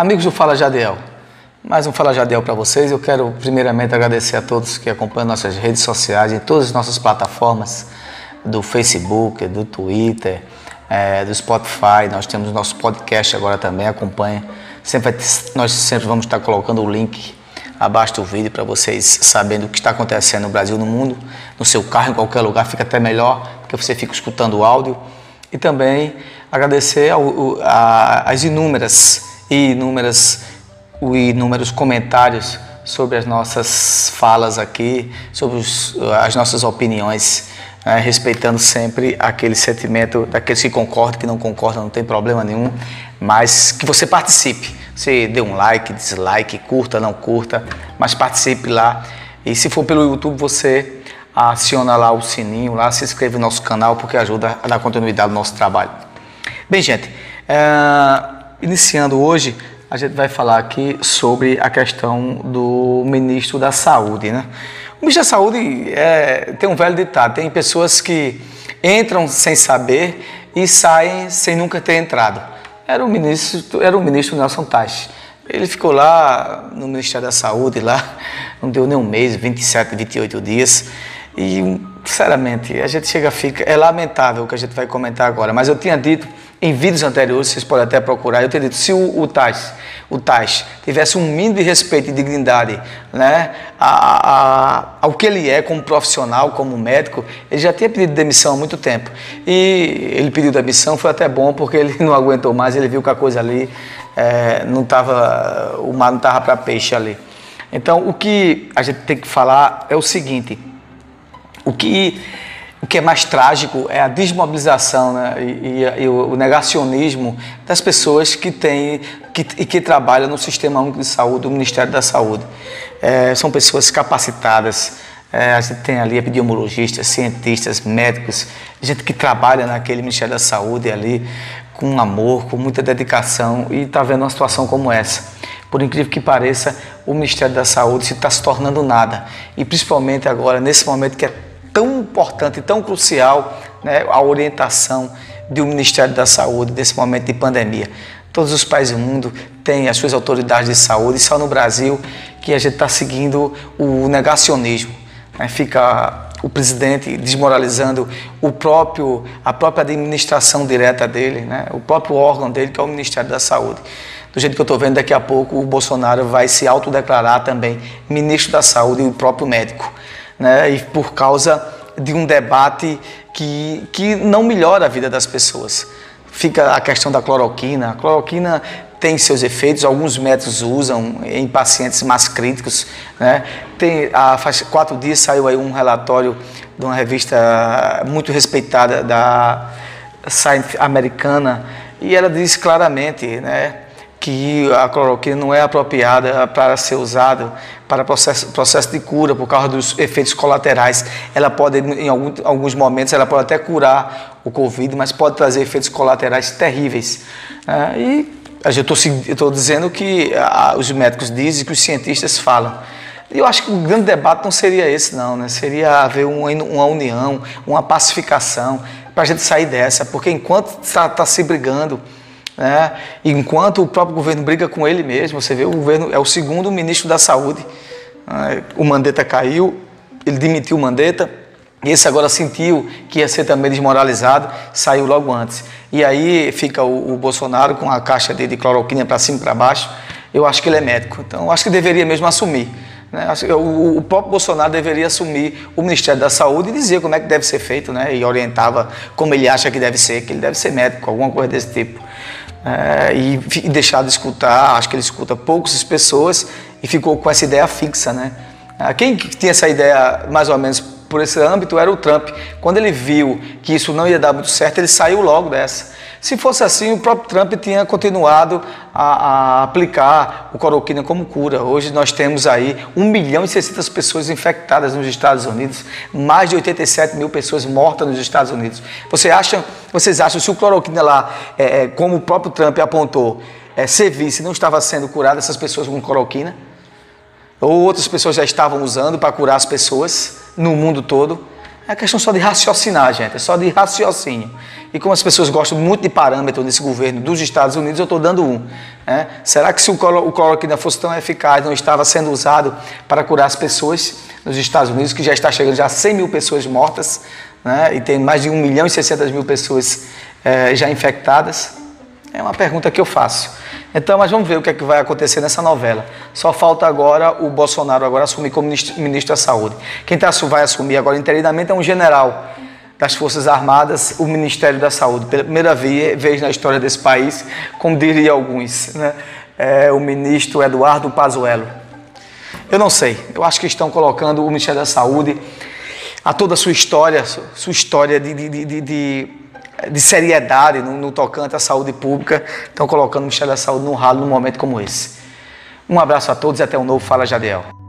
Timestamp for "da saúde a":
334.80-336.32